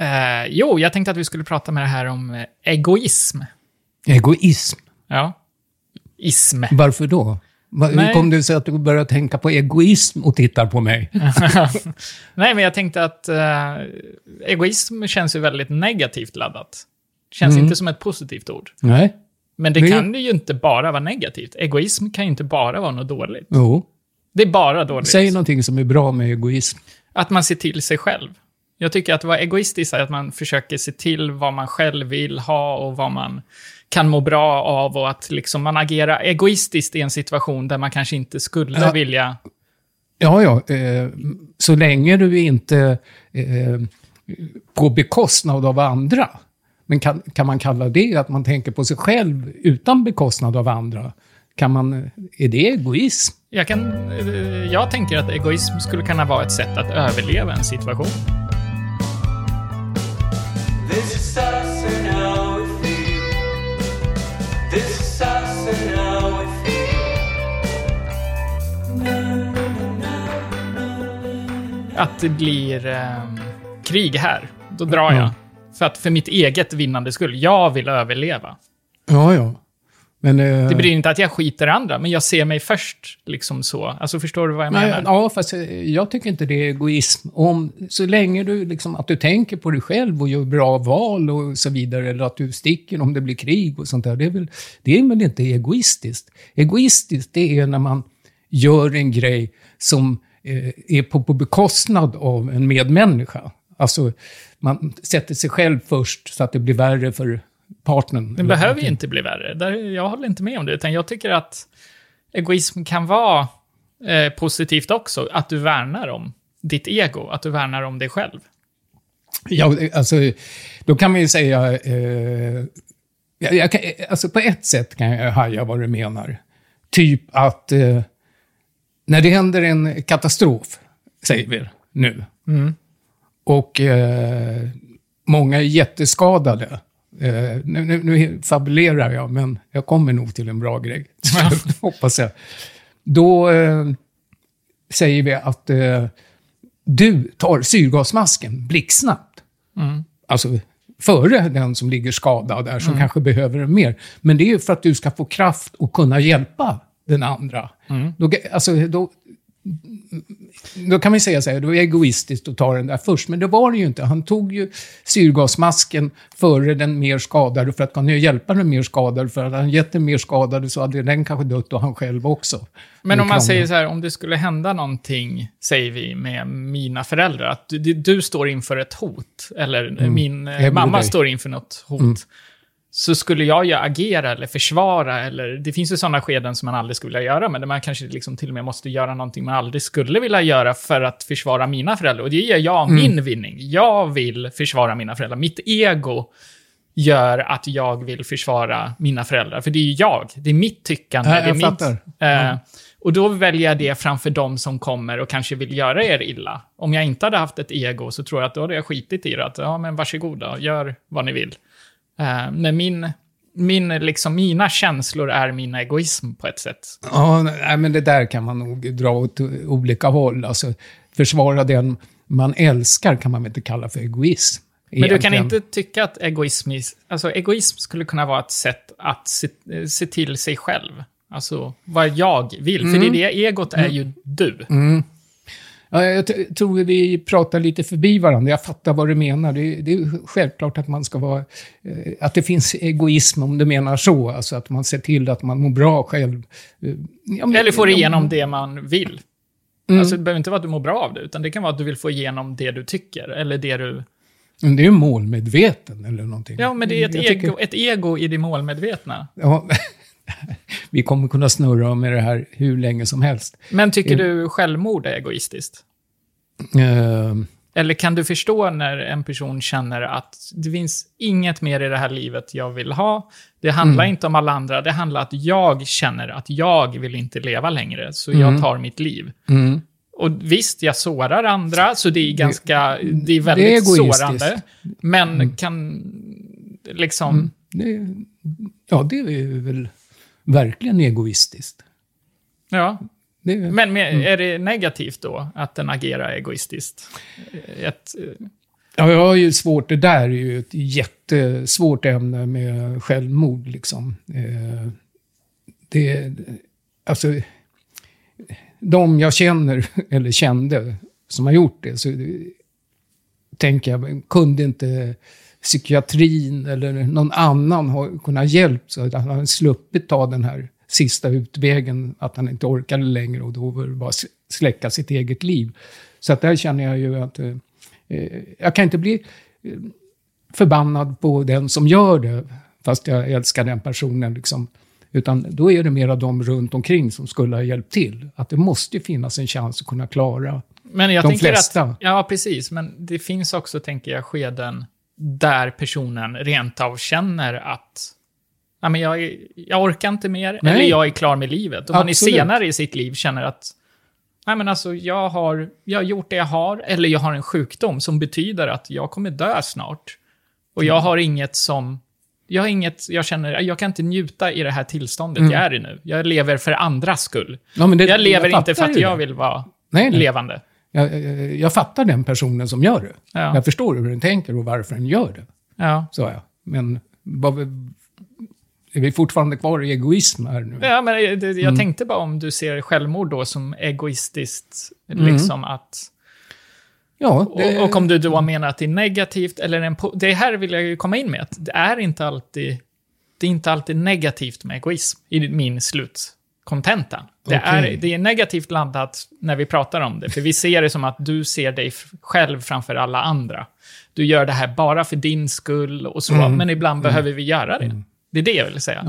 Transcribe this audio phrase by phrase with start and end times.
[0.00, 3.40] Eh, jo, jag tänkte att vi skulle prata med det här om eh, egoism.
[4.06, 4.78] Egoism.
[5.06, 5.32] Ja.
[6.18, 6.64] Ism.
[6.70, 7.38] Varför då?
[7.80, 8.14] Hur Nej.
[8.14, 11.10] kom det sig att du började tänka på egoism och tittar på mig?
[12.34, 13.74] Nej, men jag tänkte att eh,
[14.46, 16.82] egoism känns ju väldigt negativt laddat.
[17.30, 17.64] Känns Mm.
[17.64, 18.70] inte som ett positivt ord.
[18.82, 19.16] Nej?
[19.56, 21.54] Men det Det- kan ju inte bara vara negativt.
[21.54, 23.46] Egoism kan ju inte bara vara något dåligt.
[23.50, 23.86] Jo.
[24.34, 25.08] Det är bara dåligt.
[25.08, 26.78] Säg någonting som är bra med egoism.
[27.12, 28.30] Att man ser till sig själv.
[28.78, 32.38] Jag tycker att vara egoistisk är att man försöker se till vad man själv vill
[32.38, 33.42] ha och vad man
[33.88, 37.90] kan må bra av och att liksom man agerar egoistiskt i en situation där man
[37.90, 38.92] kanske inte skulle Ja.
[38.92, 39.36] vilja...
[40.18, 40.74] Ja, ja.
[40.74, 41.08] Eh,
[41.58, 42.98] så länge du inte
[43.32, 43.80] eh,
[44.74, 46.30] på bekostnad av andra.
[46.86, 50.68] Men kan, kan man kalla det att man tänker på sig själv utan bekostnad av
[50.68, 51.12] andra?
[51.56, 53.34] Kan man, är det egoism?
[53.50, 54.28] Jag, kan, eh,
[54.72, 58.47] jag tänker att egoism skulle kunna vara ett sätt att överleva en situation.
[71.96, 73.22] Att det blir eh,
[73.84, 75.22] krig här, då drar jag.
[75.22, 75.30] Mm.
[75.78, 78.56] För att för mitt eget vinnande skull, jag vill överleva.
[79.06, 79.54] Ja, ja.
[80.20, 83.18] Men, eh, Det betyder inte att jag skiter i andra, men jag ser mig först
[83.26, 83.86] liksom så.
[83.86, 85.02] Alltså förstår du vad jag Nej, menar?
[85.04, 87.28] ja, fast eh, jag tycker inte det är egoism.
[87.32, 91.30] Om, så länge du liksom, att du tänker på dig själv och gör bra val
[91.30, 94.24] och så vidare, eller att du sticker om det blir krig och sånt där, det
[94.24, 94.50] är väl,
[94.82, 96.30] det är väl inte egoistiskt.
[96.54, 98.02] Egoistiskt, det är när man
[98.50, 103.50] gör en grej som eh, är på, på bekostnad av en medmänniska.
[103.76, 104.12] Alltså,
[104.58, 107.40] man sätter sig själv först så att det blir värre för
[107.84, 108.34] partnern.
[108.34, 109.76] Det behöver ju inte bli värre.
[109.78, 111.66] Jag håller inte med om det, utan jag tycker att
[112.32, 113.48] egoism kan vara
[114.06, 115.28] eh, positivt också.
[115.32, 118.40] Att du värnar om ditt ego, att du värnar om dig själv.
[119.48, 120.16] Ja, alltså,
[120.84, 121.72] då kan man ju säga...
[121.72, 122.64] Eh,
[123.38, 123.80] jag, jag kan,
[124.10, 126.36] alltså på ett sätt kan jag haja vad du menar.
[126.90, 128.02] Typ att eh,
[129.06, 130.78] när det händer en katastrof,
[131.26, 132.24] säger vi nu,
[133.44, 134.68] och eh,
[135.26, 136.80] många är jätteskadade.
[137.20, 141.06] Eh, nu, nu, nu fabulerar jag, men jag kommer nog till en bra grej.
[141.80, 142.30] hoppas jag.
[143.04, 143.86] Då eh,
[144.90, 146.06] säger vi att eh,
[146.84, 149.42] du tar syrgasmasken blixtsnabbt.
[150.28, 150.48] Alltså
[151.00, 153.94] före den som ligger skadad där, som kanske behöver den mer.
[154.20, 157.70] Men det är ju för att du ska få kraft och kunna hjälpa den andra.
[158.16, 159.10] Då, alltså, då,
[160.74, 163.40] då kan man säga så här, det var egoistiskt att ta den där först, men
[163.40, 164.04] det var det ju inte.
[164.04, 164.70] Han tog ju
[165.04, 169.28] syrgasmasken före den mer skadade för att kunna hjälpa den mer skadade.
[169.28, 172.26] För att han gett den mer skadade så hade den kanske dött och han själv
[172.26, 172.66] också.
[173.02, 177.04] Men om man säger så här, om det skulle hända någonting, säger vi, med mina
[177.04, 181.06] föräldrar, att du, du står inför ett hot, eller min eh, mamma dig.
[181.06, 182.26] står inför något hot,
[182.90, 186.74] så skulle jag ju agera eller försvara, eller det finns ju sådana skeden som man
[186.74, 189.44] aldrig skulle vilja göra, men där man kanske liksom till och med måste göra någonting
[189.44, 192.24] man aldrig skulle vilja göra för att försvara mina föräldrar.
[192.24, 193.56] Och det ger jag min vinning.
[193.58, 195.36] Jag vill försvara mina föräldrar.
[195.36, 196.30] Mitt ego
[196.94, 199.60] gör att jag vill försvara mina föräldrar.
[199.60, 201.30] För det är ju jag, det är mitt tyckande.
[201.30, 201.82] Ja, det är mitt.
[202.20, 202.56] Eh,
[203.00, 206.62] och då väljer jag det framför de som kommer och kanske vill göra er illa.
[206.76, 209.26] Om jag inte hade haft ett ego så tror jag att då hade jag skitit
[209.26, 209.46] i det.
[209.46, 211.54] Att, ja, men varsågoda, gör vad ni vill.
[212.18, 213.10] Eh, men min,
[213.54, 216.78] min, liksom, mina känslor är min egoism på ett sätt.
[217.12, 220.44] Ja, nej, men det där kan man nog dra åt olika håll.
[220.44, 220.74] Alltså,
[221.16, 221.96] försvara den
[222.26, 224.62] man älskar kan man väl inte kalla för egoism.
[224.90, 225.44] Men du kan egentligen.
[225.44, 229.48] inte tycka att egoism, is- alltså, egoism skulle kunna vara ett sätt att se,
[229.88, 230.92] se till sig själv.
[231.30, 232.80] Alltså vad jag vill.
[232.92, 234.66] För det är det, egot är ju du.
[235.90, 236.26] Ja, jag
[236.56, 238.50] tror vi pratar lite förbi varandra.
[238.50, 239.52] Jag fattar vad du menar.
[239.52, 241.38] Det, är- det är självklart att man ska vara...
[241.82, 244.30] eh, Att det finns egoism om du menar så.
[244.30, 246.42] Alltså att man ser till att man mår bra själv.
[246.82, 246.94] Eh,
[247.24, 249.20] ja, men- Eller får ja, igenom det man vill.
[249.90, 251.72] Alltså, det behöver inte vara att du mår bra av det, utan det kan vara
[251.72, 254.02] att du vill få igenom det du tycker, eller det du...
[254.62, 256.56] Men det är ju målmedveten eller någonting.
[256.60, 259.28] Ja, men det är ett, Jag ego, tycker- ett ego i det målmedvetna.
[259.34, 259.68] Ja,
[260.90, 263.56] vi kommer kunna snurra med det här hur länge som helst.
[263.70, 265.84] Men tycker du självmord är egoistiskt?
[266.74, 267.34] Eh,
[267.74, 271.96] Eller kan du förstå när en person känner att det finns inget mer i det
[271.96, 273.30] här livet jag vill ha?
[273.60, 277.14] Det handlar inte om alla andra, det handlar om att jag känner att jag vill
[277.14, 279.32] inte leva längre, så jag tar mitt liv.
[279.48, 279.80] mm.
[280.20, 284.62] Och visst, jag sårar andra, så det är ganska, det är väldigt det är sårande.
[285.00, 286.02] Men kan,
[286.84, 288.06] liksom, det,
[288.90, 289.88] ja, det är väl
[290.52, 291.82] verkligen egoistiskt.
[292.68, 292.98] ja.
[293.40, 297.08] Det, Men med, är det negativt då, att den agerar egoistiskt?
[297.82, 298.14] Ett,
[299.00, 299.88] Ja, jag har ju svårt.
[299.88, 303.66] Det där är ju ett jättesvårt ämne med självmord.
[303.66, 304.16] Liksom.
[304.34, 304.88] Eh,
[305.88, 306.32] det,
[307.04, 307.34] alltså,
[308.80, 310.96] de jag känner, eller kände,
[311.28, 312.08] som har gjort det, så
[313.56, 315.14] tänker jag, kunde inte
[315.62, 321.28] psykiatrin eller någon annan ha kunnat hjälpt så att han sluppit ta den här sista
[321.28, 324.10] utvägen, att han inte orkade längre och då var bara
[324.50, 325.72] släcka sitt eget liv.
[326.20, 327.56] Så att där känner jag ju att eh,
[328.08, 329.24] eh, jag kan inte bli
[329.62, 329.72] eh,
[330.54, 332.44] förbannad på den som gör det,
[332.84, 334.34] fast jag älskar den personen.
[334.34, 334.68] Liksom.
[335.12, 338.28] Utan då är det mera de runt omkring som skulle ha hjälpt till.
[338.34, 341.82] Att det måste finnas en chans att kunna klara Men jag de tänker flesta.
[341.82, 341.96] att...
[342.00, 342.70] Ja, precis.
[342.70, 344.84] Men det finns också, tänker jag, skeden
[345.18, 348.10] där personen rent av känner att
[348.82, 350.72] ja, men jag, är, jag orkar inte mer, Nej.
[350.74, 351.90] eller jag är klar med livet.
[351.90, 353.74] Om man är senare i sitt liv känner att
[354.46, 357.42] Nej, men alltså, jag, har, jag har gjort det jag har, eller jag har en
[357.42, 360.18] sjukdom som betyder att jag kommer dö snart.
[360.76, 362.00] Och jag har inget som...
[362.46, 365.52] Jag har inget, jag känner, jag kan inte njuta i det här tillståndet Mm.
[365.52, 366.00] jag är i nu.
[366.04, 367.58] Jag lever för andras skull.
[367.74, 370.18] Ja, det- jag lever inte för att jag vill vara Nej, nej.
[370.18, 370.60] levande.
[370.90, 373.12] Jag, jag, jag fattar den personen som gör det.
[373.32, 373.54] Ja.
[373.54, 375.46] Jag förstår hur den tänker och varför den gör det.
[375.84, 376.06] Ja.
[376.12, 376.40] Så jag.
[376.64, 377.58] Men vad,
[378.92, 380.78] är vi fortfarande kvar i egoism här nu?
[380.82, 381.76] Ja, men det, jag Mm.
[381.76, 385.24] tänkte bara om du ser självmord då som egoistiskt, Mm.
[385.32, 385.96] liksom att...
[387.18, 389.96] Ja, det, Och, och om du då menar att det är negativt, eller en...
[390.14, 392.78] Det här vill jag ju komma in med, att det är inte alltid...
[393.40, 395.80] Det är inte alltid negativt med egoism, i min
[396.68, 397.24] slutkontenta.
[397.48, 397.94] Det, Okej.
[397.94, 401.04] är, det är negativt laddat när vi pratar om det, för vi ser det som
[401.04, 401.90] att du ser dig
[402.22, 403.66] själv framför alla andra.
[404.14, 406.56] Du gör det här bara för din skull och så, Mm.
[406.56, 408.02] men ibland behöver vi göra det.
[408.32, 409.02] Det är det jag vill säga.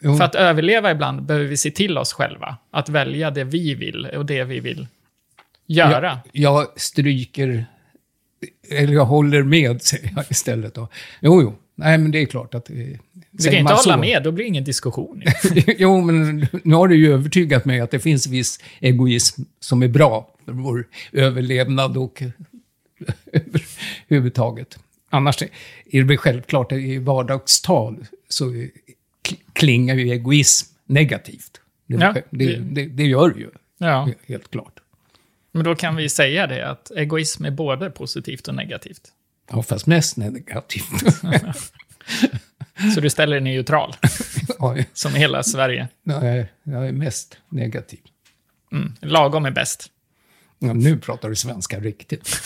[0.00, 2.56] ja, För att överleva ibland behöver vi se till oss själva.
[2.72, 4.86] Att välja det vi vill och det vi vill
[5.66, 6.18] göra.
[6.32, 7.66] jag stryker,
[8.70, 10.74] eller jag håller med, säger jag istället.
[10.74, 10.88] Då.
[11.20, 11.54] Jo, jo.
[11.74, 12.70] Nej, men det är klart att...
[12.70, 12.76] eh,
[13.30, 15.22] du kan inte hålla så- med, då blir det ingen diskussion.
[15.78, 19.88] jo, men nu har du ju övertygat mig att det finns viss egoism som är
[19.88, 22.22] bra för vår överlevnad och
[23.32, 24.78] överhuvudtaget.
[25.10, 25.42] Annars
[25.92, 28.66] är det självklart i vardagstal så
[29.52, 31.60] klingar ju egoism negativt.
[31.86, 33.48] Det, Ja, det- det, det gör det ju,
[33.78, 34.08] ja.
[34.26, 34.75] helt klart.
[35.56, 39.02] Men då kan vi säga det, att egoism är både positivt och negativt.
[39.50, 40.84] Ja, fast mest negativt.
[42.94, 43.96] Så du ställer dig neutral,
[44.92, 45.88] som hela Sverige.
[46.04, 47.98] är, jag är mest negativ.
[48.72, 48.92] Mm.
[49.00, 49.90] Lagom är bäst.
[50.58, 52.28] Ja, nu pratar du svenska riktigt.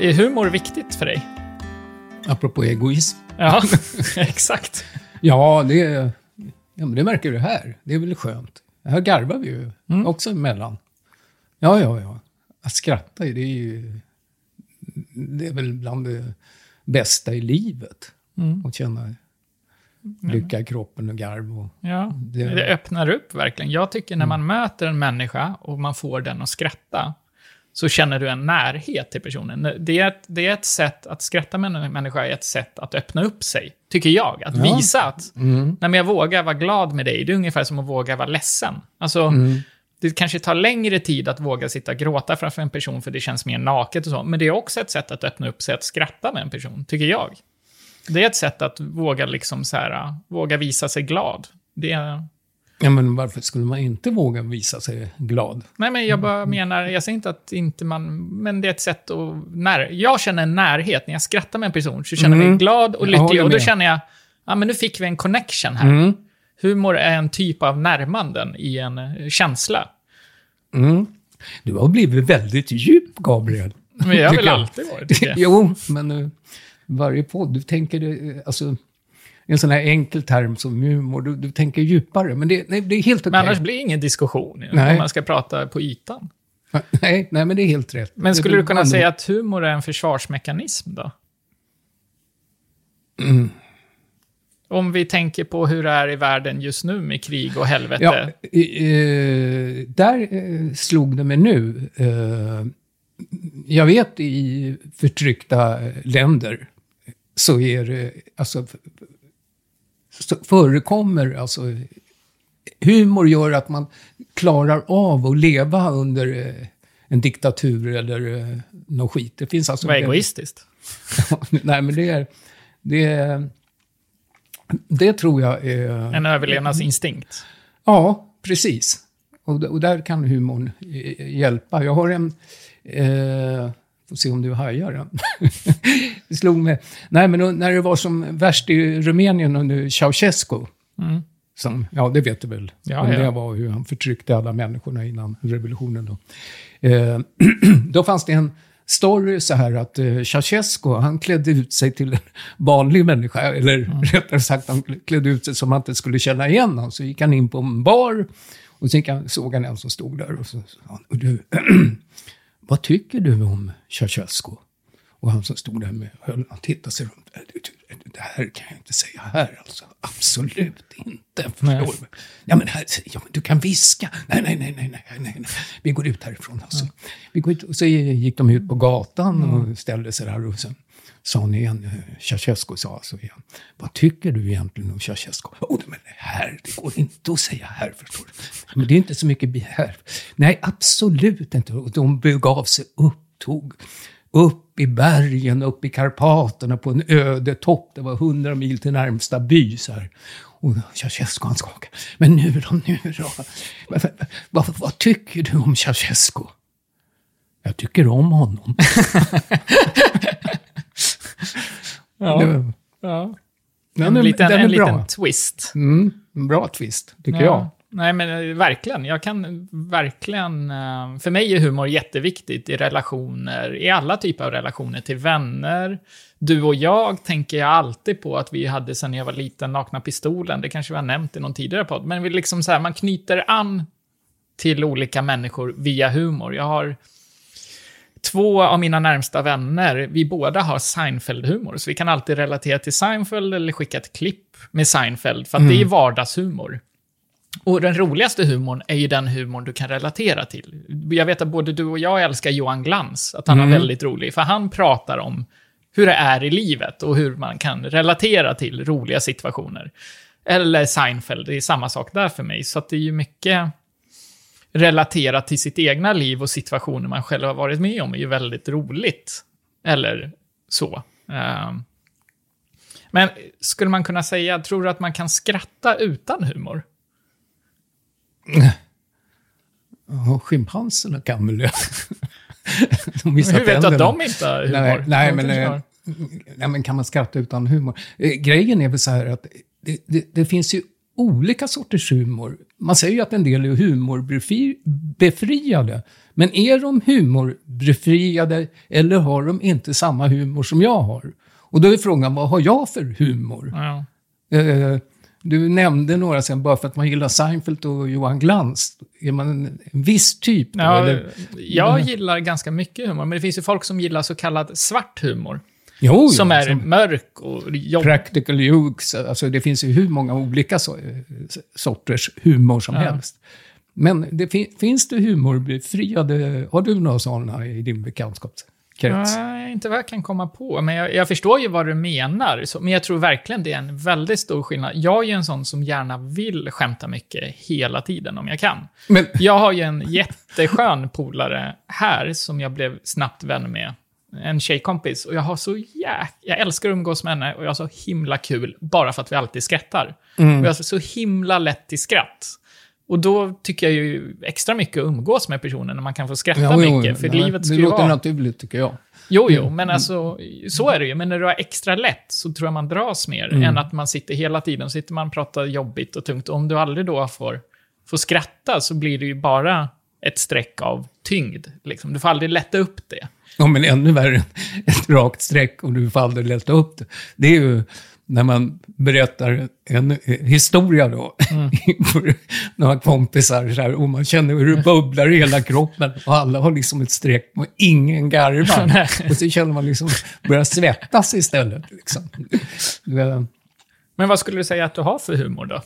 [0.00, 1.26] Är humor viktigt för dig?
[2.26, 3.18] Apropå egoism.
[3.36, 3.62] Ja,
[4.16, 4.84] exakt.
[5.20, 5.74] Ja, det,
[6.74, 7.78] ja, men det märker du här.
[7.84, 8.62] Det är väl skönt.
[8.84, 9.70] Här garvar vi ju
[10.06, 10.76] också emellan.
[11.58, 12.20] Ja, ja, ja.
[12.62, 14.00] Att skratta, det är ju...
[15.14, 16.34] Det är väl bland det
[16.84, 18.12] bästa i livet.
[18.64, 19.14] Att känna
[20.22, 21.58] lycka i kroppen och garv.
[21.58, 23.70] Och, Ja, Det- det öppnar upp verkligen.
[23.70, 27.14] Jag tycker när man möter en människa och man får den att skratta,
[27.80, 29.68] så känner du en närhet till personen.
[29.78, 32.78] Det är ett, det är ett sätt, att skratta med en människa är ett sätt
[32.78, 34.42] att öppna upp sig, tycker jag.
[34.44, 34.62] Att Ja.
[34.76, 37.24] visa att, nej men jag vågar vara glad med dig.
[37.24, 38.74] Det är ungefär som att våga vara ledsen.
[39.00, 39.32] Alltså,
[40.00, 43.20] det kanske tar längre tid att våga sitta och gråta framför en person för det
[43.20, 44.22] känns mer naket och så.
[44.22, 46.84] Men det är också ett sätt att öppna upp sig att skratta med en person,
[46.84, 47.36] tycker jag.
[48.08, 51.46] Det är ett sätt att våga liksom så här, våga visa sig glad.
[51.74, 52.22] Det är...
[52.80, 55.64] ja, men varför skulle man inte våga visa sig glad?
[55.76, 58.80] Nej, men jag bara menar, jag säger inte att inte man, men det är ett
[58.80, 62.36] sätt att när, Jag känner en närhet, när jag skrattar med en person så känner
[62.36, 62.50] jag Mm.
[62.50, 64.00] mig glad och lycklig och då känner jag,
[64.46, 65.88] ja men nu fick vi en connection här.
[65.88, 66.12] Mm.
[66.62, 69.88] Humor är en typ av närmanden i en eh, känsla.
[70.74, 71.06] Mm.
[71.62, 73.74] Du har blivit väldigt djup, Gabriel.
[73.94, 75.34] Men jag har väl alltid varit det.
[75.36, 76.28] jo, men uh,
[76.86, 78.76] varje podd, du tänker, uh, alltså,
[79.50, 82.34] en sån här enkel term som humor, du, du tänker djupare.
[82.34, 83.30] Men det, nej, det är helt okej.
[83.30, 84.92] Men annars blir det ingen diskussion Nej.
[84.92, 86.28] om man ska prata på ytan.
[87.02, 88.12] nej, nej, men det är helt rätt.
[88.14, 91.10] Men skulle du kunna säga att humor är en försvarsmekanism då?
[93.20, 93.50] Mm.
[94.68, 98.04] Om vi tänker på hur det är i världen just nu med krig och helvete.
[98.04, 101.90] Ja, eh, där eh, slog det mig nu.
[101.96, 102.66] Eh,
[103.66, 106.68] jag vet i förtryckta länder
[107.34, 108.66] så är det, alltså,
[110.42, 111.62] förekommer, alltså,
[112.80, 113.86] humor gör att man
[114.34, 116.66] klarar av att leva under eh,
[117.08, 119.32] en diktatur eller eh, något skit.
[119.36, 119.86] Det finns alltså...
[119.86, 120.66] Vad egoistiskt.
[121.50, 122.26] Nej, men det är,
[122.82, 123.48] det är,
[124.88, 126.14] det tror jag är...
[126.14, 127.44] En överlevnadsinstinkt.
[127.84, 128.98] Ja, precis.
[129.44, 131.84] Och, och där kan humorn eh, hjälpa.
[131.84, 132.34] Jag har en...
[132.84, 133.70] Eh,
[134.08, 135.08] får se om du hajar den.
[136.28, 136.78] det slog mig.
[137.08, 140.56] Nej, men när det var som värst i Rumänien under Ceausescu.
[141.02, 141.22] Mm.
[141.58, 142.72] Som, ja, det vet du väl?
[142.82, 143.18] Ja, om ja.
[143.18, 146.04] det var hur han förtryckte alla människorna innan revolutionen.
[146.04, 146.18] Då,
[146.88, 147.18] eh,
[147.90, 148.50] då fanns det en
[148.86, 152.18] story så här att eh, Ceausescu, han klädde ut sig till en
[152.56, 153.40] vanlig människa.
[153.40, 156.90] Eller rättare sagt, han klädde ut sig som man inte skulle känna igen honom.
[156.90, 158.26] Så gick han in på en bar
[158.78, 161.38] och han, såg han en som stod där och så sa han, "Och du,
[162.68, 164.52] vad tycker du om Ceausescu?
[165.20, 167.26] Och han som stod där med höll, han tittade sig runt.
[167.32, 167.60] "Äh, du,
[168.14, 169.84] Det här kan jag inte säga här alltså.
[170.00, 171.42] Absolut inte.
[171.56, 172.06] Förstår du?
[172.44, 174.10] Ja, men, här, ja, men du kan viska.
[174.26, 175.44] Nej, nej, nej, nej, nej, nej.
[175.82, 176.60] Vi går ut härifrån.
[176.62, 176.86] Alltså.
[177.32, 180.58] Vi går ut, och så gick de ut på gatan och ställde sig där och
[180.58, 180.74] sen
[181.28, 183.42] sa hon igen, eh, Ceausescu sa alltså igen,
[183.76, 185.48] vad tycker du egentligen om Ceausescu?
[185.60, 188.32] Oh, men det här, det går inte att säga här, förstår du.
[188.78, 189.96] Men det är inte så mycket begär.
[190.36, 191.72] Nej, absolut inte.
[191.72, 193.72] Och de begav sig upp, tog
[194.30, 197.92] upp i bergen, upp i Karpaterna på en öde topp.
[197.94, 199.76] Det var hundra mil till närmsta by.
[199.76, 200.10] Så här.
[200.60, 201.96] Och Ceausescu han skakade.
[202.18, 203.30] Men nu då, nu då?
[203.88, 204.10] Vad,
[204.50, 206.42] vad, vad tycker du om Ceausescu?
[207.62, 208.76] Jag tycker om honom.
[212.18, 212.38] Ja.
[212.38, 213.34] Det- ja.
[213.94, 215.72] Den En, är, liten, den en liten twist.
[215.74, 217.44] Mm, en bra twist, tycker Ja.
[217.44, 217.66] jag.
[217.90, 219.04] Nej, men eh, verkligen.
[219.04, 220.70] Jag kan verkligen...
[220.70, 225.98] eh, För mig är humor jätteviktigt i relationer, i alla typer av relationer, till vänner.
[226.38, 230.00] Du och jag tänker jag alltid på att vi hade sen jag var liten, Nakna
[230.00, 230.60] Pistolen.
[230.60, 232.04] Det kanske vi har nämnt i någon tidigare podd.
[232.04, 233.86] Men vi liksom så här, man knyter an
[234.56, 236.54] till olika människor via humor.
[236.54, 236.96] Jag har
[238.32, 242.92] två av mina närmsta vänner, vi båda har Seinfeld-humor, så vi kan alltid relatera till
[242.92, 246.80] Seinfeld eller skicka ett klipp med Seinfeld, för att det är vardagshumor.
[247.64, 250.82] Och den roligaste humorn är ju den humorn du kan relatera till.
[251.10, 254.34] Jag vet att både du och jag älskar Johan Glans, att han är väldigt rolig,
[254.34, 255.46] för han pratar om
[255.96, 259.90] hur det är i livet och hur man kan relatera till roliga situationer.
[260.48, 262.64] Eller Seinfeld, det är samma sak där för mig.
[262.64, 263.70] Så det är ju mycket
[264.72, 268.26] relaterat till sitt egna liv och situationer man själv har varit med om är ju
[268.26, 269.44] väldigt roligt.
[269.84, 270.32] Eller
[270.68, 271.02] så.
[271.32, 271.84] Ehm.
[273.10, 273.28] Men
[273.60, 276.82] skulle man kunna säga, tror du att man kan skratta utan humor?
[280.10, 281.70] Ja, schimpanserna kan väl det.
[283.24, 284.80] de Hur vet du att de inte har humor?
[284.80, 285.80] Nej, nej, men, kanske eh,
[286.56, 287.98] nej, men kan man skratta utan humor?
[288.18, 289.46] Eh, grejen är väl så här att
[289.82, 290.82] det, det, det finns ju
[291.18, 292.56] olika sorters humor.
[292.80, 296.02] Man säger ju att en del är humorbefriade.
[296.34, 301.32] Men är de humorbefriade eller har de inte samma humor som jag har?
[301.70, 303.72] Och då är frågan, vad har jag för humor?
[303.74, 304.04] Ja.
[304.58, 304.98] Eh,
[305.42, 308.92] Du nämnde några sen, bara för att man gillar Seinfeld och Johan Glans.
[309.20, 310.72] Är man en, en viss typ?
[310.72, 311.26] Då, Ja, eller?
[311.58, 315.22] jag gillar ganska mycket humor, men det finns ju folk som gillar så kallad svart
[315.22, 315.60] humor.
[316.00, 318.04] Jo, som är som mörk och jobbig.
[318.06, 320.96] Practical jokes, alltså det finns ju hur många olika so
[321.74, 323.00] sorters humor som Ja.
[323.00, 323.36] helst.
[323.94, 329.36] Men det fin finns det humorbefriade, har du några sådana i din bekantskapskrets?
[329.36, 330.80] Nej, inte vad jag kan komma på.
[330.82, 332.62] Men jag, jag förstår ju vad du menar.
[332.64, 334.92] Så, men jag tror verkligen det är en väldigt stor skillnad.
[334.94, 338.78] Jag är ju en sån som gärna vill skämta mycket hela tiden om jag kan.
[339.08, 343.94] Men, Jag har ju en jätteskön polare här som jag blev snabbt vän med.
[344.44, 345.24] En tjejkompis.
[345.24, 346.34] Och jag har så jäk...
[346.40, 349.32] Jag älskar att umgås med henne och jag har så himla kul bara för att
[349.32, 350.14] vi alltid skrattar.
[350.38, 350.60] Mm.
[350.60, 352.46] Och jag har så himla lätt till skratt.
[353.08, 356.36] Och då tycker jag ju extra mycket att umgås med personen när man kan få
[356.36, 357.20] skratta Ja, jo, mycket.
[357.20, 358.08] För nej, livet det ska ju låter vara...
[358.08, 358.96] naturligt tycker jag.
[359.28, 361.14] Jo, jo, men alltså, så är det ju.
[361.14, 364.06] Men när du har extra lätt så tror jag man dras mer än att man
[364.06, 366.48] sitter hela tiden, sitter man och pratar jobbigt och tungt.
[366.48, 367.60] Och om du aldrig då får,
[368.08, 369.88] får skratta så blir det ju bara
[370.26, 371.66] ett streck av tyngd.
[371.84, 372.12] Liksom.
[372.12, 373.28] Du får aldrig lätta upp det.
[373.58, 374.42] Ja, men ännu värre
[374.86, 377.04] ett rakt streck och du får aldrig lätta upp det.
[377.36, 377.82] Det är ju
[378.26, 381.36] när man berättar en historia då
[381.86, 382.34] inför
[382.76, 386.60] några kompisar så här, och man känner hur det bubblar i hela kroppen och alla
[386.60, 389.08] har liksom ett streck och ingen garvar.
[389.30, 390.08] och så känner man liksom
[390.48, 391.90] börjar svettas istället.
[391.90, 392.28] Liksom.
[394.16, 395.82] Men vad skulle du säga att du har för humor då?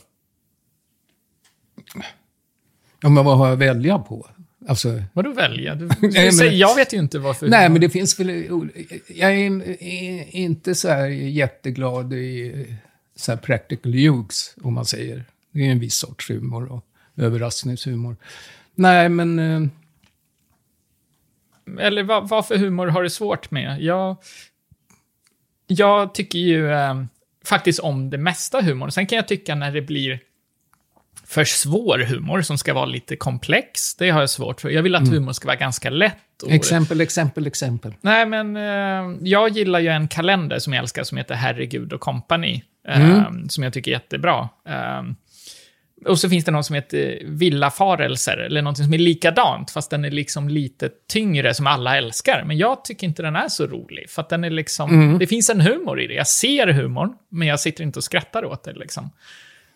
[3.03, 4.27] Ja, men vad har jag att välja på?
[4.67, 5.75] Alltså, Vad du välja?
[5.75, 8.29] Du, Nej, men- jag vet ju inte vad för Nej, men det finns väl...
[9.07, 12.65] Jag är, är inte så här jätteglad i
[13.15, 15.23] så här practical jokes, om man säger.
[15.51, 18.15] Det är en viss sorts humor och överraskningshumor.
[18.75, 19.39] Nej, men...
[19.39, 19.61] eh,
[21.85, 23.81] Eller vad, vad för humor har du svårt med?
[23.81, 24.15] Jag,
[25.67, 27.03] jag tycker ju eh,
[27.45, 28.91] faktiskt om det mesta humorn.
[28.91, 30.19] Sen kan jag tycka när det blir
[31.33, 33.95] för svår humor som ska vara lite komplex.
[33.95, 34.69] Det har jag svårt för.
[34.69, 36.43] Jag vill att humor ska vara ganska lätt.
[36.43, 37.93] Och, Exempel, exempel, exempel.
[38.01, 42.01] Nej, men eh, jag gillar ju en kalender som jag älskar som heter Herregud och
[42.01, 42.61] Company.
[42.87, 44.49] Eh, Som jag tycker är jättebra.
[44.69, 45.03] Eh,
[46.05, 50.05] och så finns det någon som heter Villafarelser, eller något som är likadant, fast den
[50.05, 52.43] är liksom lite tyngre, som alla älskar.
[52.45, 55.17] Men jag tycker inte den är så rolig, för att den är liksom...
[55.19, 56.13] Det finns en humor i det.
[56.13, 59.09] Jag ser humorn, men jag sitter inte och skrattar åt det liksom.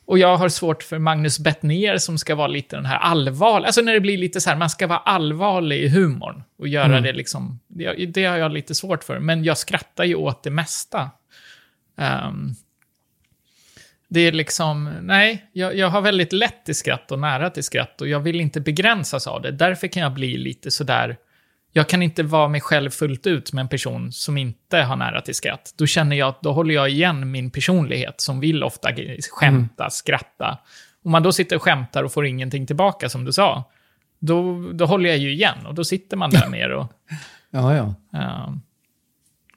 [0.08, 3.82] Och jag har svårt för Magnus Bettner som ska vara lite den här allvarliga, alltså
[3.82, 7.14] när det blir lite så här, man ska vara allvarlig i humorn och göra det
[7.14, 9.20] liksom, det, det har jag lite svårt för.
[9.20, 11.10] Men jag skrattar ju åt det mesta.
[11.98, 12.56] Ehm,
[14.10, 18.02] det är liksom, nej, jag, jag har väldigt lätt till skratt och nära till skratt
[18.02, 19.52] och jag vill inte begränsas av det.
[19.52, 21.18] Därför kan jag bli lite sådär,
[21.72, 25.22] jag kan inte vara mig själv fullt ut med en person som inte har nära
[25.22, 25.74] till skratt.
[25.78, 28.90] Då känner jag att då håller jag igen min personlighet som vill ofta
[29.32, 30.58] skämta, skratta.
[31.04, 33.64] Om man då sitter och skämtar och får ingenting tillbaka, som du sa,
[34.20, 36.88] då, då håller jag ju igen och då sitter man där mer och...
[37.50, 37.96] Ja, ja.
[38.20, 38.62] ehm,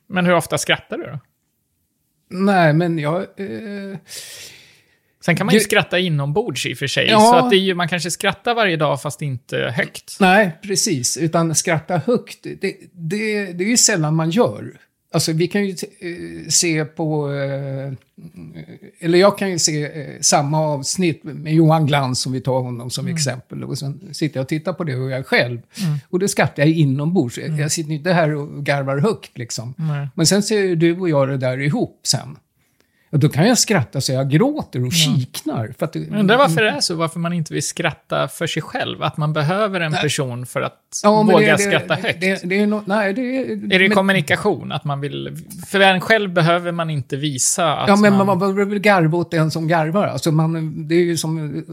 [0.07, 1.19] men hur ofta skrattar du då?
[2.29, 3.21] Nej, men jag...
[3.21, 3.99] Eh,
[5.25, 7.21] Sen kan man ju skratta inombords i och för sig, Ja.
[7.21, 10.17] så att det är ju, man kanske skrattar varje dag fast inte högt.
[10.21, 11.17] nej, precis.
[11.17, 14.73] Utan skratta högt, det, det, det är ju sällan man gör.
[15.13, 17.33] Alltså, vi kan ju eh, se på...
[17.33, 17.93] Eh,
[19.01, 22.91] eller jag kan ju se eh, samma avsnitt med Johan Glans, om vi tar honom
[22.91, 23.65] som exempel.
[23.65, 25.61] Och sen sitter jag och tittar på det och jag själv.
[26.09, 27.39] Och då skrattar jag inombords.
[27.39, 29.75] Jag sitter inte här och garvar högt liksom.
[30.15, 32.37] Men sen ser du och jag det där ihop sen.
[33.13, 35.75] Och då kan jag skratta så jag gråter och kiknar.
[35.79, 38.63] För att, Jag undrar varför det är så, varför man inte vill skratta för sig
[38.63, 39.03] själv.
[39.03, 42.21] Att man behöver en person för att Ja, våga det- det- skratta högt.
[42.21, 43.57] Det, det är no, nej, det är...
[43.57, 44.73] det men- kommunikation?
[44.73, 45.37] Att man vill...
[45.67, 48.27] För en själv behöver man inte visa att Ja, men man...
[48.27, 50.07] man, behöver väl garva åt den som garvar.
[50.07, 51.65] Alltså man, det är ju som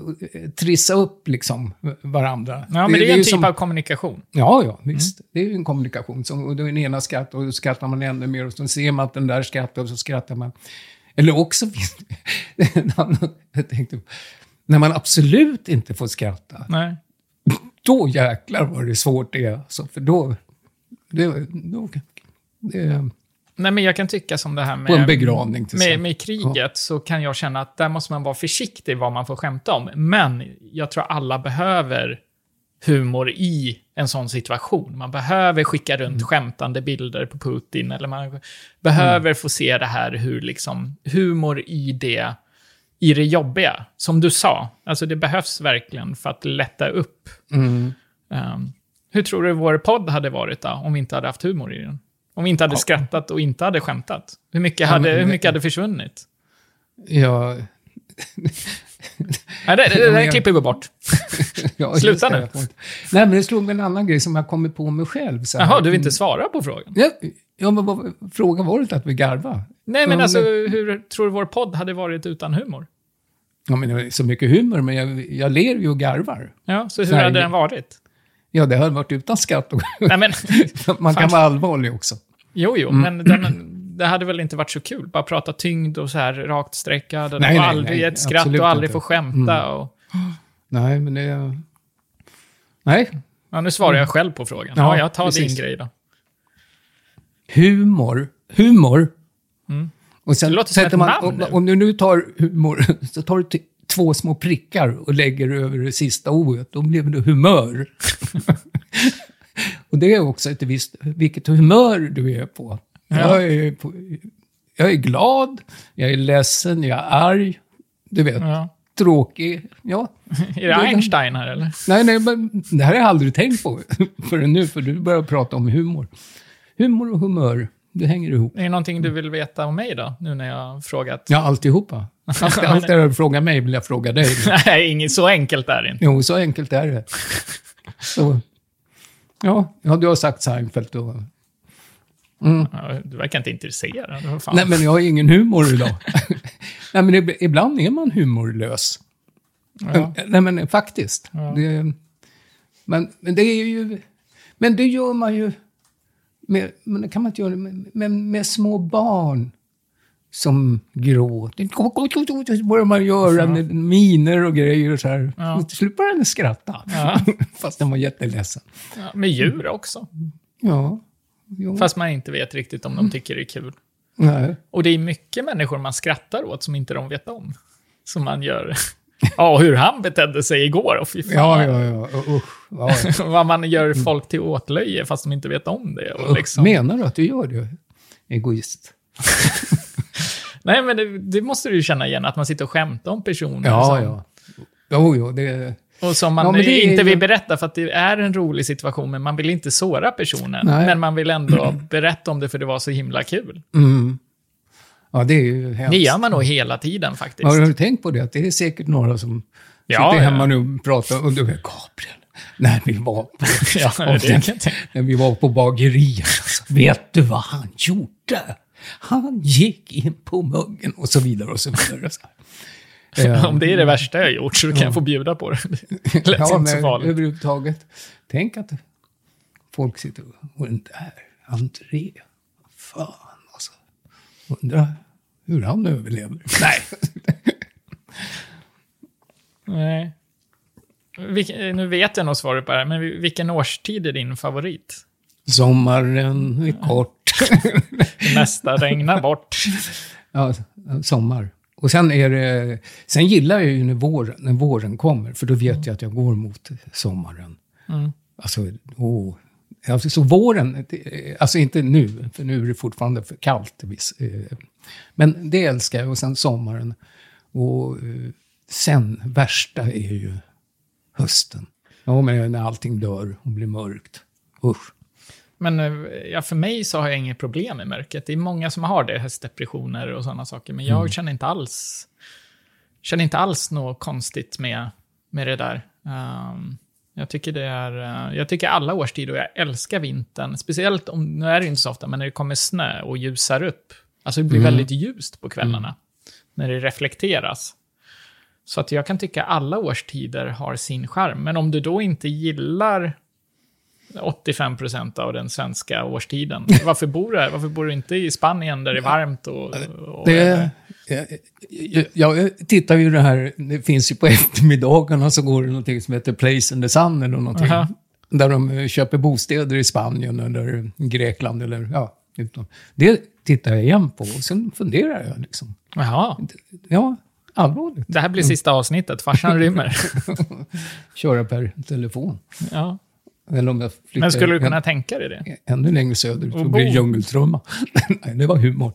[0.59, 2.63] trissa upp liksom varandra.
[2.69, 4.21] Ja, men det är en typ som, av kommunikation.
[4.31, 5.21] Ja, ja, visst.
[5.33, 6.25] Det är ju en kommunikation.
[6.25, 9.05] Som, och den ena skrattar och då skrattar man ännu mer och så ser man
[9.05, 10.51] att den där skrattar och så skrattar man.
[11.17, 11.95] Eller också finns
[12.55, 13.99] det en annan, jag tänkte,
[14.65, 16.95] när man absolut inte får skratta, Nej.
[17.81, 19.53] då jäklar vad det svårt det är.
[19.53, 20.35] Alltså, för då,
[21.11, 21.89] det, då
[22.59, 23.09] det,
[23.59, 24.87] Nej, men jag kan tycka som det här med...
[24.87, 28.23] På en begravning till med, med kriget så kan jag känna att där måste man
[28.23, 29.89] vara försiktig vad man får skämta om.
[29.95, 32.19] Men jag tror alla behöver
[32.85, 34.97] humor i en sån situation.
[34.97, 38.39] Man behöver skicka runt skämtande bilder på Putin, eller man
[38.79, 42.33] behöver få se det här hur liksom humor i det,
[42.99, 43.85] i det jobbiga.
[43.97, 47.29] Som du sa, alltså det behövs verkligen för att lätta upp.
[47.51, 47.93] mm.
[48.29, 48.73] Um,
[49.11, 51.81] hur tror du vår podd hade varit då, om vi inte hade haft humor i
[51.81, 51.99] den?
[52.33, 54.33] Om vi inte hade skrattat och inte hade skämtat?
[54.51, 56.23] Hur mycket hade, hur mycket hade försvunnit?
[57.07, 57.57] Ja,
[59.67, 60.85] Nej, det, det, det, klipper vi bort.
[61.77, 62.47] ja, Sluta nu.
[63.11, 65.43] Nej, men det slog mig en annan grej som jag kommit på mig själv.
[65.43, 65.57] Så.
[65.57, 66.93] Jaha, du vill inte svara på frågan?
[66.95, 67.09] Ja,
[67.57, 69.61] ja men vad, frågan var inte att vi garvar.
[69.85, 72.87] Nej, men alltså, men- hur tror du vår podd hade varit utan humor?
[73.69, 76.51] Ja, men det är så mycket humor, men jag, jag ler ju och garvar.
[76.65, 77.95] Ja, så hur Så här- hade den varit?
[78.51, 79.73] Ja, det hade varit utan skratt.
[79.73, 80.31] Och Nej, men,
[80.99, 82.15] man kan vara allvarlig också.
[82.53, 83.01] jo, jo, Mm.
[83.01, 83.43] men den,
[83.97, 85.07] det hade väl inte varit så kul?
[85.07, 88.47] Bara prata tyngd och så här rakt sträckad och Nej, nej, aldrig nej, ett skratt
[88.59, 88.93] och aldrig inte.
[88.93, 89.67] få skämta.
[89.73, 89.97] Och,
[90.69, 91.57] Nej, men det...
[92.83, 93.09] Nej,
[93.49, 94.73] ja, nu svarar jag själv på frågan.
[94.77, 95.55] Ja, Ja, jag tar precis.
[95.55, 95.87] din grej då.
[97.53, 98.27] humor.
[98.53, 99.07] Humor.
[100.23, 103.21] Och sen Det låter som ett man, namn om, om du nu tar humor, så
[103.21, 106.71] tar du två små prickar och lägger över det sista ordet.
[106.71, 107.87] Då blir det humör.
[109.89, 112.79] och det är också ett visst, vilket humör du är på.
[113.07, 113.17] Ja.
[113.17, 113.75] Jag, är
[114.77, 115.61] jag är glad,
[115.95, 117.59] jag är ledsen, jag är arg.
[118.09, 118.69] Du vet, Ja.
[118.97, 119.61] tråkig.
[119.81, 120.07] Ja.
[120.55, 121.71] Är det Einstein här, eller?
[121.87, 123.79] Nej, nej, men det här har jag aldrig tänkt på
[124.29, 126.07] förrän nu, för du börjar prata om humor.
[126.77, 128.57] Humor och humör, det hänger ihop.
[128.57, 131.25] Är det någonting du vill veta om mig då, nu när jag har frågat?
[131.27, 132.05] Ja, alltihopa.
[132.41, 134.25] Allt, allt det du frågar mig vill jag fråga dig.
[134.65, 136.05] Nej, inget så enkelt är det inte.
[136.05, 137.03] Jo, så enkelt är det.
[137.99, 138.39] Så,
[139.43, 141.15] ja, ja, du har sagt Seinfeld och...
[142.39, 144.41] Ja, Du verkar inte intresserad.
[144.53, 145.89] Nej, men jag har ingen humor idag.
[146.93, 148.99] Nej, men ib- ibland är man humorlös.
[149.93, 150.13] Ja.
[150.27, 151.29] Nej, men faktiskt.
[151.31, 151.39] Ja.
[151.55, 151.93] Det,
[152.85, 154.01] men, men det är ju...
[154.57, 155.51] Men det gör man ju...
[156.47, 159.51] Med, men det kan man inte göra med, med, med små barn
[160.31, 161.67] som gråter.
[162.57, 165.33] Så börjar man göra med miner och grejer och så här.
[165.37, 165.61] Ja.
[165.61, 166.75] Till slut börjar den skratta.
[166.87, 167.19] Ja.
[167.55, 168.61] Fast den var jätteledsen.
[168.97, 170.07] Ja, med djur också.
[170.61, 170.99] Ja.
[171.49, 171.77] Jo.
[171.77, 173.73] Fast man inte vet riktigt om de tycker det är kul.
[174.17, 174.55] Nej.
[174.71, 177.53] Och det är mycket människor man skrattar åt som inte de vet om.
[178.03, 178.73] Som man gör.
[179.37, 180.97] Ja, hur han betedde sig igår.
[181.01, 181.33] Och fy fan.
[181.33, 182.07] Ja, ja, ja.
[182.35, 182.43] Usch.
[182.69, 183.25] Ja, ja.
[183.25, 186.11] Vad man gör folk till åtlöje fast de inte vet om det.
[186.11, 186.63] Och liksom.
[186.63, 187.67] Menar du att du gör det?
[188.29, 188.93] Egoist.
[190.63, 193.23] Nej, men det, det måste du ju känna igen, att man sitter och skämtar om
[193.23, 193.69] personer.
[193.69, 194.23] Ja, ja.
[194.89, 195.75] Jo, jo, det...
[195.99, 199.11] Och som man Ja, är inte vill berätta för att det är en rolig situation,
[199.11, 200.65] men man vill inte såra personen.
[200.65, 200.85] Nej.
[200.85, 203.61] Men man vill ändå berätta om det för det var så himla kul.
[203.75, 204.19] Mm.
[205.11, 205.91] Ja, det är ju hemskt.
[205.91, 207.47] Det gör man nog hela tiden faktiskt.
[207.47, 208.19] Har du tänkt på det?
[208.19, 209.43] Att det är säkert några som
[209.87, 211.25] Ja, sitter hemma nu och pratar.
[211.25, 212.17] Och du är Gabriel,
[212.57, 213.45] när vi var på,
[213.79, 214.53] Ja, tänka.
[214.91, 216.27] när vi var på bageriet.
[216.69, 218.41] Vet du vad han gjorde?
[218.99, 222.09] Han gick in på muggen och så vidare och så vidare.
[222.09, 222.21] Så
[223.25, 225.59] Om det är det värsta jag gjort så kan jag få bjuda på det.
[226.13, 227.09] Det lät ja, inte så farligt.
[227.09, 227.85] överhuvudtaget.
[228.27, 228.71] Tänk att
[229.75, 230.23] folk sitter
[230.55, 230.67] och...
[230.67, 231.13] Den där,
[231.45, 232.11] André.
[232.75, 233.13] Fan
[233.53, 233.71] alltså.
[234.47, 234.87] Undrar
[235.45, 236.39] hur han överlever.
[236.61, 236.81] Nej.
[239.77, 240.11] Nej.
[241.17, 245.05] Vilken, nu vet jag nog svaret på det här, men vilken årstid är din favorit?
[245.45, 247.31] Sommaren är kort.
[248.35, 249.55] Mesta regnar bort.
[250.31, 250.53] Ja,
[251.03, 251.49] sommar.
[251.81, 252.79] Och sen är det...
[253.07, 256.15] Sen gillar jag ju när våren, när våren kommer, för då vet jag att jag
[256.15, 257.57] går mot sommaren.
[257.89, 258.11] Mm.
[258.37, 259.35] Alltså, åh.
[259.87, 260.85] Alltså, så våren,
[261.39, 263.83] alltså inte nu, för nu är det fortfarande för kallt.
[264.19, 264.57] Eh,
[265.15, 266.09] men det älskar jag.
[266.09, 266.93] Och sen sommaren.
[267.51, 268.31] Och eh,
[268.69, 270.33] sen, värsta är ju
[271.13, 271.65] hösten.
[272.03, 274.21] Ja, men när allting dör och blir mörkt.
[274.63, 274.93] Usch.
[275.57, 278.25] Men eh, ja, för mig så har jag inget problem med mörkret.
[278.25, 280.73] Det är många som har det, höstdepressioner och sådana saker.
[280.73, 282.07] Men jag känner inte alls
[283.07, 284.89] känner inte alls något konstigt med,
[285.29, 285.81] med det där.
[286.05, 286.77] Ehm,
[287.13, 287.91] jag tycker det är,
[288.29, 290.57] eh, jag tycker alla årstider, och jag älskar vintern.
[290.57, 293.63] Speciellt om, nu är det inte så ofta, men när det kommer snö och ljusar
[293.63, 293.93] upp.
[294.23, 295.95] Alltså det blir väldigt ljust på kvällarna.
[296.53, 297.73] När det reflekteras.
[298.65, 301.43] Så att jag kan tycka alla årstider har sin charm.
[301.43, 303.17] Men om du då inte gillar
[304.21, 306.65] 85 procent av den svenska årstiden.
[306.85, 307.49] Varför bor du här?
[307.49, 309.75] Varför bor du inte i Spanien där det är varmt och...
[310.07, 310.69] och Det,
[311.69, 316.01] jag, jag, tittar ju det här, det finns ju på eftermiddagarna så går det någonting
[316.01, 317.71] som heter Place in the Sun eller någonting.
[317.71, 317.87] Aha.
[318.29, 322.65] Där de eh, köper bostäder i Spanien eller Grekland eller ja, utom.
[322.95, 325.75] Det tittar jag igen på och sen funderar jag liksom.
[325.95, 326.37] Jaha,
[326.87, 327.15] Ja,
[327.53, 328.05] allvarligt.
[328.07, 329.21] det här blir sista avsnittet.
[329.21, 329.97] Farsan rymmer.
[331.15, 332.39] Köra per telefon.
[332.71, 332.97] Ja.
[333.51, 335.57] Eller om jag flyttar Men skulle du kunna än, tänka dig det?
[335.73, 337.61] ännu längre söderut Och blir bo- djungeltrumma.
[338.25, 338.91] Nej, det var humor.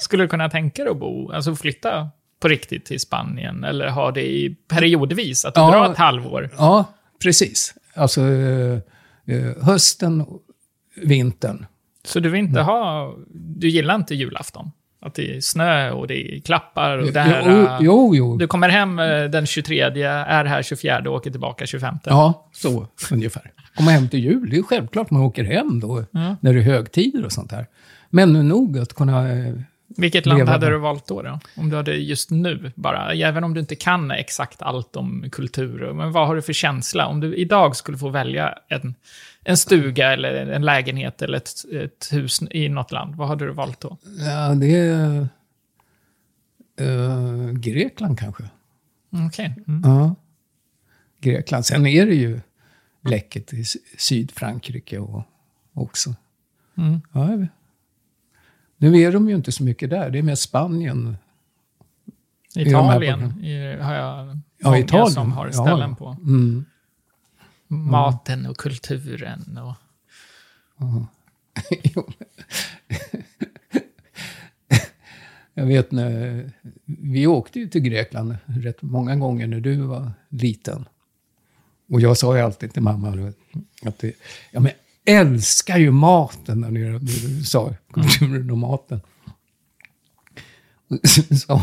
[0.00, 3.64] Skulle du kunna tänka dig att bo, alltså flytta på riktigt till Spanien?
[3.64, 5.70] Eller ha det i periodvis, att du Ja.
[5.70, 6.50] drar ett halvår?
[6.58, 6.84] Ja,
[7.22, 7.74] precis.
[7.94, 8.78] Alltså eh,
[9.26, 10.24] eh, hösten,
[11.02, 11.66] vintern.
[12.04, 14.70] Så du vill inte ha, du gillar inte julafton?
[15.00, 17.42] Att det är snö och det är klappar och det här...
[17.46, 18.36] jo, äh, jo, jo.
[18.36, 21.94] Du kommer hem eh, den 23, är här 24 och åker tillbaka 25.
[22.04, 23.50] Ja, så ungefär.
[23.76, 26.36] Komma hem till jul, det är självklart man åker hem då, Ja.
[26.40, 27.66] när det är högtider och sånt där.
[28.10, 29.32] Men nog att kunna...
[29.32, 29.54] eh,
[29.96, 30.72] Vilket land hade där.
[30.72, 31.40] du valt då, då?
[31.56, 35.92] Om du hade just nu bara, även om du inte kan exakt allt om kultur,
[35.92, 37.06] men vad har du för känsla?
[37.06, 38.94] Om du idag skulle få välja en,
[39.48, 43.52] en stuga eller en lägenhet eller ett, ett hus i något land, vad hade du
[43.52, 43.96] valt då?
[44.18, 45.28] Ja, det är...
[46.80, 48.44] eh, Grekland kanske.
[49.26, 49.54] Okej.
[49.68, 49.82] Mm.
[49.90, 50.14] Ja.
[51.20, 51.66] Grekland.
[51.66, 52.40] Sen är det ju
[53.04, 55.22] läckert i Sy- Sydfrankrike och,
[55.72, 56.14] också.
[56.76, 57.00] Mm.
[57.12, 57.46] Ja.
[58.76, 60.10] Nu är de ju inte så mycket där.
[60.10, 61.16] Det är mer Spanien.
[62.54, 64.26] Italien i, har jag
[64.58, 65.10] Ja, många Italien.
[65.10, 65.52] som har Ja.
[65.52, 66.08] ställen på.
[66.20, 66.64] Mm.
[67.68, 69.74] Maten och kulturen och...
[71.82, 72.12] Jo.
[75.54, 76.50] Jag vet när
[76.84, 80.84] vi åkte ju till Grekland rätt många gånger när du var liten.
[81.88, 83.32] Och jag sa ju alltid till mamma
[83.82, 84.12] att det,
[84.50, 84.72] ja, men
[85.04, 86.98] jag älskar ju maten där nere.
[86.98, 89.00] Du sa kulturen och maten.
[91.46, 91.62] Så,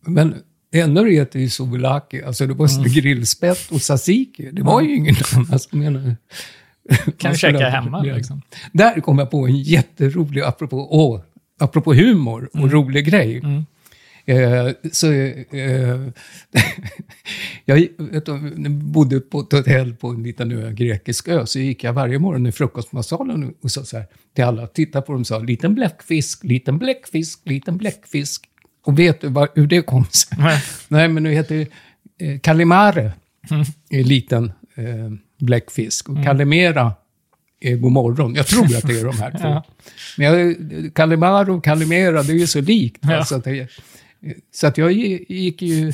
[0.00, 0.34] men
[0.74, 2.92] ändå äter ju souvlaki, alltså det var Mm.
[2.92, 4.50] grillspett och tzatziki.
[4.52, 6.16] Det var ju ingen annan som menade...
[7.18, 8.42] Kan du käka hemma liksom?
[8.72, 11.20] Där kom jag på en jätterolig, apropå, åh,
[11.58, 13.42] apropå humor och rolig grej.
[14.28, 16.00] Eh, så, eh,
[17.64, 21.84] jag vet, du, bodde på ett hotell på en liten ö, grekisk ö, så gick
[21.84, 25.26] jag varje morgon i frukostmatsalen och sa så här till alla, titta på dem och
[25.26, 28.44] sa, liten bläckfisk, liten bläckfisk, liten bläckfisk.
[28.86, 30.38] Och vet du var, hur det kom sig?
[30.40, 30.62] Nej.
[30.88, 31.66] Nej, men nu heter
[32.18, 33.12] det eh, Kalimare,
[33.90, 34.84] är liten eh,
[35.40, 36.08] bläckfisk.
[36.08, 36.92] Och Kalimera
[37.60, 38.34] är god morgon.
[38.34, 39.48] Jag tror att det är de här två.
[39.48, 39.64] Ja.
[40.16, 40.56] Men jag,
[40.94, 42.98] Kalimaro och Kalimera, det är ju så likt.
[43.02, 43.24] Ja.
[43.24, 43.68] Så, att det,
[44.54, 45.92] så att jag gi- gick ju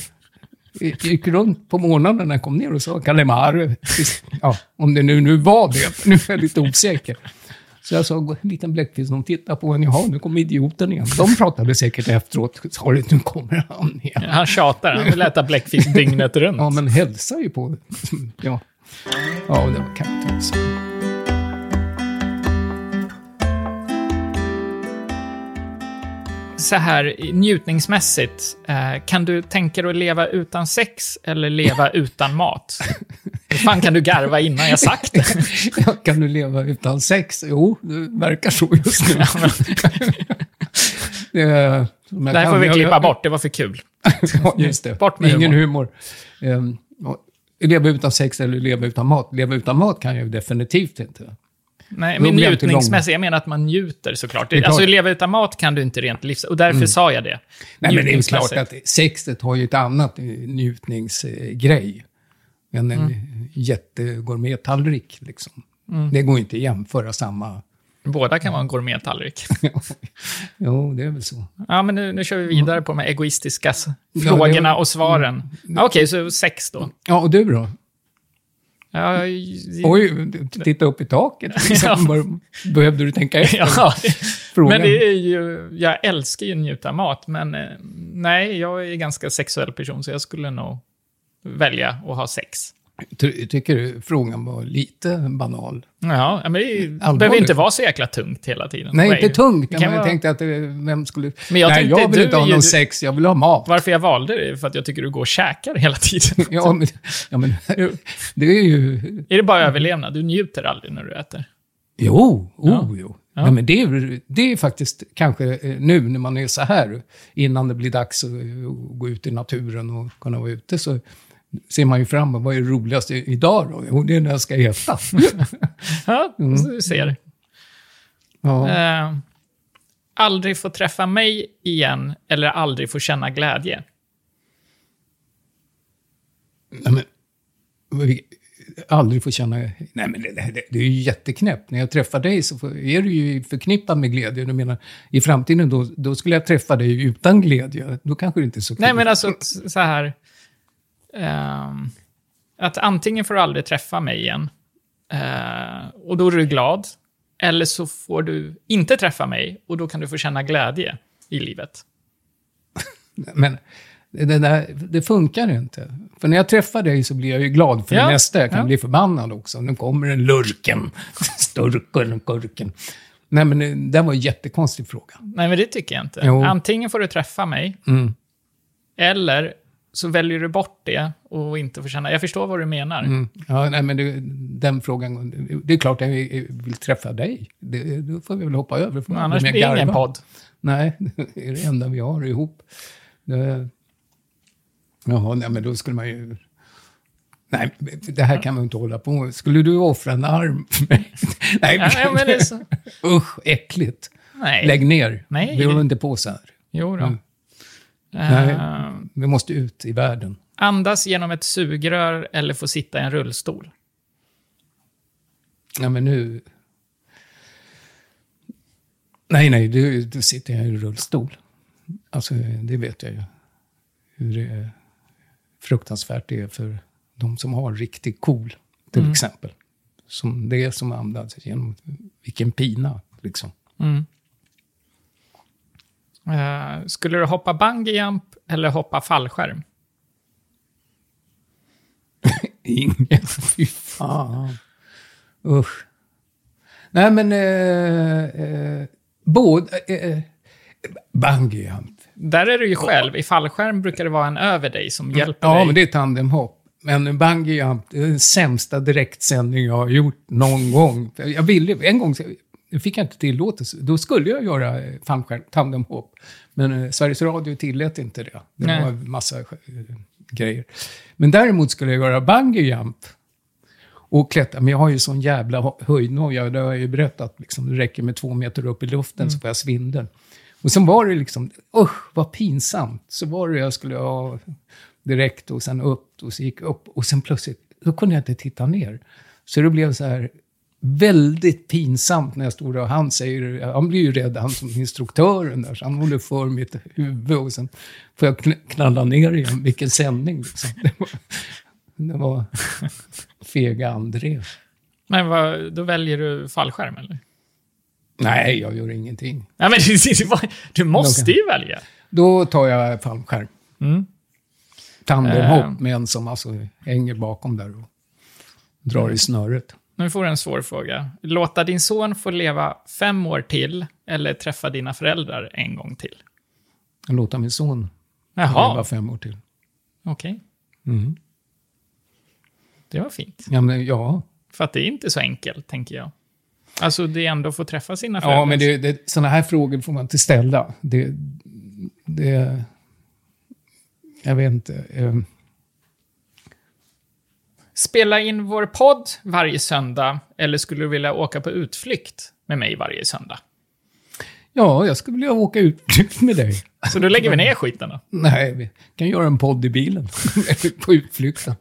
[1.02, 3.76] gick runt på morgonen när jag kom ner och sa Kalimar.
[4.42, 6.07] Ja, om det nu, nu var det.
[6.07, 7.16] Nu är jag lite osäker.
[7.85, 11.07] Så jag sa, en liten bläckfisk, de tittar på en, jaha, nu kommer idioten igen.
[11.16, 14.31] De pratade säkert efteråt, det, nu kommer han igen.
[14.31, 16.57] Han tjatar, han vill äta bläckfisk dygnet runt.
[16.59, 17.77] Ja, men hälsa ju på.
[18.42, 18.61] Ja,
[19.49, 20.55] ja det var katten också.
[26.57, 32.35] Så här, njutningsmässigt, eh, kan du tänka dig att leva utan sex eller leva utan
[32.35, 32.79] mat?
[33.53, 35.25] Hur fan kan du garva innan jag sagt det?
[36.05, 37.45] Kan du leva utan sex?
[37.49, 39.15] Jo, det verkar så just nu.
[41.33, 41.47] det,
[42.38, 43.81] här får vi klippa bort, det var för kul.
[44.45, 44.99] Ja, just det.
[44.99, 45.88] Bort med Ingen humor.
[46.41, 46.77] humor.
[46.99, 47.17] Ja,
[47.69, 49.29] leva utan sex eller leva utan mat?
[49.33, 51.37] Leva utan mat kan jag ju definitivt inte.
[51.97, 54.51] Nej, men njutningsmässigt, jag menar att man njuter såklart.
[54.51, 54.91] Det är Alltså klart.
[54.91, 56.45] leva utan mat kan du inte rent livs...
[56.45, 57.41] Och därför sa jag det.
[57.79, 62.05] Nej, men det är klart att sexet har ju ett annat eh, njutningsgrej.
[62.73, 63.13] En Mm.
[63.53, 65.53] jättegourmettallrik, liksom.
[65.89, 66.11] Mm.
[66.13, 67.63] Det går inte att jämföra samma...
[68.05, 69.45] Båda kan vara en gourmettallrik.
[70.59, 71.45] jo, det är väl så.
[71.69, 74.59] Ja, men nu, nu kör vi vidare på de här egoistiska s- Ja, frågorna var-
[74.59, 74.77] Mm.
[74.77, 75.43] och svaren.
[75.63, 76.91] Ja, Okej, så sex då.
[77.09, 77.69] Ja, och du då?
[78.91, 79.19] Ja,
[79.85, 81.53] Oj, du titta upp i taket.
[81.71, 82.05] Liksom.
[82.05, 82.39] Bara-
[82.75, 83.59] Behövde du tänka efter?
[83.59, 83.95] ja,
[84.55, 84.69] Frågan.
[84.69, 85.69] men det är ju...
[85.73, 87.61] Jag älskar ju att njuta mat, men eh,
[88.15, 90.79] nej, jag är en ganska sexuell person, så jag skulle nog
[91.42, 92.59] välja att ha sex.
[93.18, 95.87] Ty- Tycker du frågan var lite banal?
[96.00, 97.18] Ja, men det Allvarligt.
[97.18, 98.90] behöver inte vara så jäkla tungt hela tiden.
[98.96, 99.70] Nej, inte tungt.
[99.70, 100.40] Men jag vara- tänkte att
[100.87, 101.33] vem skulle...
[101.50, 103.64] Men jag Nej, jag vill du inte ha någon sex, jag vill ha mat.
[103.68, 106.46] Varför jag valde det för att jag tycker du går och käkar hela tiden.
[106.50, 106.87] Ja, men,
[107.31, 107.55] ja, men
[108.35, 108.94] det är ju...
[109.28, 110.14] Är det bara överlevnad?
[110.14, 111.44] Du njuter aldrig när du äter.
[111.98, 112.90] Jo, oh, Ja.
[112.98, 113.16] jo.
[113.35, 113.42] Ja.
[113.42, 117.02] Nej, men det är, det är faktiskt kanske eh, nu när man är så här,
[117.35, 118.31] innan det blir dags att
[118.98, 120.98] gå ut i naturen och kunna vara ute, så
[121.71, 123.85] ser man ju fram emot vad är det roligaste idag då?
[123.88, 124.99] Jo, det är när jag ska äta.
[126.07, 127.17] Ja, så du ser.
[128.41, 128.69] Ja.
[128.69, 129.17] Eh,
[130.15, 133.85] aldrig få träffa mig igen eller aldrig få känna glädje.
[136.71, 138.19] Nej, men,
[138.88, 139.57] aldrig får känna...
[139.57, 141.71] Nej, men det, det, det är ju jätteknäppt.
[141.71, 144.45] När jag träffar dig så får, är du ju förknippad med glädje.
[144.45, 144.77] Du menar,
[145.11, 147.99] i framtiden då, då skulle jag träffa dig utan glädje.
[148.03, 148.81] Då kanske det inte är så kul.
[148.81, 149.35] Nej, men alltså
[149.67, 150.12] så här.
[151.16, 151.88] Ehm,
[152.59, 154.51] att antingen får du aldrig träffa mig igen
[155.12, 156.87] eh, och då är du glad.
[157.42, 160.98] Eller så får du inte träffa mig och då kan du få känna glädje
[161.29, 161.81] i livet.
[163.35, 163.59] Men
[164.11, 165.92] det, där, det funkar inte.
[166.20, 168.40] För när jag träffar dig så blir jag ju glad för Ja, det mesta.
[168.40, 168.64] Jag kan ja.
[168.64, 169.61] bli förbannad också.
[169.61, 170.90] Nu kommer en lurken.
[171.38, 172.72] Sturken, kurken.
[173.29, 175.14] Nej, men det, det var en jättekonstig fråga.
[175.20, 176.20] Nej, men det tycker jag inte.
[176.25, 176.44] Jo.
[176.44, 178.14] Antingen får du träffa mig, Mm.
[178.98, 179.55] eller
[179.92, 182.12] så väljer du bort det och inte får känna...
[182.12, 183.02] Jag förstår vad du menar.
[183.02, 183.28] Mm.
[183.48, 184.20] Ja, nej, men det,
[184.61, 186.14] den frågan, det är klart att jag
[186.48, 187.50] vill träffa dig.
[187.59, 189.00] Det, då får vi väl hoppa över.
[189.00, 190.18] Får man Annars bli blir det ingen podd.
[190.61, 190.92] Nej,
[191.35, 192.62] det är det enda vi har ihop.
[193.24, 193.68] Det,
[195.05, 196.37] jaha, nej, men då skulle man ju...
[197.48, 197.70] Nej,
[198.09, 199.35] det här kan man inte hålla på med.
[199.35, 201.12] Skulle du offra en arm för mig?
[201.61, 202.61] Nej, ja, men det är så.
[203.16, 204.11] usch, äckligt.
[204.35, 204.66] Nej.
[204.66, 205.24] Lägg ner.
[205.28, 205.57] Nej.
[205.57, 206.40] Vi håller inte på så här.
[206.70, 207.05] Jo då.
[207.05, 207.18] Mm.
[208.14, 208.57] Eh, Nej.
[209.14, 210.37] Vi måste ut i världen.
[210.55, 213.70] andas genom ett sugrör eller få sitta i en rullstol.
[215.81, 216.40] Ja, men nu...
[219.29, 221.37] Nej, nej, du, du sitter i rullstol.
[222.11, 223.22] Alltså, det vet jag ju.
[224.14, 224.70] Hur det är
[225.62, 226.79] fruktansvärt det är för
[227.14, 228.57] de som har riktigt cool,
[228.90, 229.53] till exempel.
[230.07, 231.77] Som det som andas genom...
[232.25, 233.53] Vilken pina, liksom.
[233.79, 234.07] Mm.
[236.29, 239.63] Eh, skulle du hoppa bungyjump eller hoppa fallskärm?
[242.65, 244.49] Ingen, fy fan.
[245.47, 245.87] Usch.
[246.91, 247.33] Nej, men...
[247.33, 248.87] Eh, eh,
[249.25, 249.79] både...
[249.79, 250.19] Eh,
[251.13, 252.01] Bungyjump.
[252.15, 253.17] Där är du ju själv.
[253.17, 255.67] I fallskärm brukar det vara en över dig som hjälper Ja, dig.
[255.67, 256.59] men det är tandemhopp.
[256.85, 261.11] Men bungee jump, det är den sämsta direktsändning jag har gjort någon gång.
[261.17, 262.15] Jag ville, en gång
[262.73, 263.77] nu fick jag inte tillåtelse.
[263.81, 266.15] Då skulle jag göra eh, tandemhopp.
[266.55, 268.41] Men eh, Sveriges Radio tillät inte det.
[268.57, 268.83] Det Nej.
[268.83, 269.45] var en massa eh,
[270.31, 270.65] grejer.
[271.17, 272.97] Men däremot skulle jag göra bungee jump.
[273.93, 274.61] Och klättra.
[274.61, 276.51] Men jag har ju sån jävla höjdnoja.
[276.51, 277.35] Det har jag ju berättat.
[277.41, 277.71] Liksom.
[277.71, 280.07] Det räcker med två meter upp i luften så får jag svindel.
[280.63, 283.05] Och sen var det liksom, usch vad pinsamt.
[283.09, 284.39] Så var det jag skulle ha
[285.03, 286.89] direkt och sen upp och så gick upp.
[286.89, 289.01] Och sen plötsligt, då kunde jag inte titta ner.
[289.45, 290.31] Så det blev så här,
[290.85, 294.68] väldigt pinsamt när jag står där och han säger, han blir ju rädd, han som
[294.68, 297.68] instruktören där, så han håller för mitt huvud och sen
[298.16, 299.62] får jag kn- knalla ner igen.
[299.62, 300.71] Vilken sändning liksom.
[300.83, 301.09] Det var,
[301.97, 302.45] det var
[303.45, 304.42] fega André.
[305.09, 307.18] Men vad, då väljer du fallskärm, eller?
[308.21, 309.47] Nej, jag gör ingenting.
[309.57, 309.79] Nej, men
[310.73, 311.81] du måste ju välja.
[312.11, 313.49] Då tar jag fallskärm.
[313.81, 314.07] Mm.
[315.05, 315.81] Tandemhopp Eh.
[315.81, 317.88] med en som alltså hänger bakom där och
[318.83, 319.75] drar i snöret.
[320.03, 321.11] Nu får du en svår fråga.
[321.23, 326.15] Låta din son få leva fem år till eller träffa dina föräldrar en gång till?
[327.09, 327.91] Låter min son
[328.35, 329.37] leva Jaha, fem år till.
[330.05, 330.41] okej.
[330.87, 331.17] Mm.
[332.88, 333.47] Det var fint.
[333.51, 334.23] Ja, men, ja.
[334.53, 336.11] För att det är inte så enkelt, tänker jag.
[336.81, 338.38] Alltså, det är ändå att få träffa sina föräldrar.
[338.41, 340.75] ja, men det, det, sådana här frågor får man inte ställa.
[340.81, 341.15] Det,
[342.05, 342.65] det,
[344.23, 344.85] jag vet inte.
[347.75, 352.77] Spela in vår podd varje söndag, eller skulle du vilja åka på utflykt med mig
[352.77, 353.39] varje söndag?
[354.53, 355.81] Ja, jag skulle vilja åka ut
[356.21, 356.55] med dig.
[356.93, 358.01] Så då lägger vi ner skiten då.
[358.11, 360.09] Nej, vi kan göra en podd i bilen.
[360.81, 361.55] På utflykten.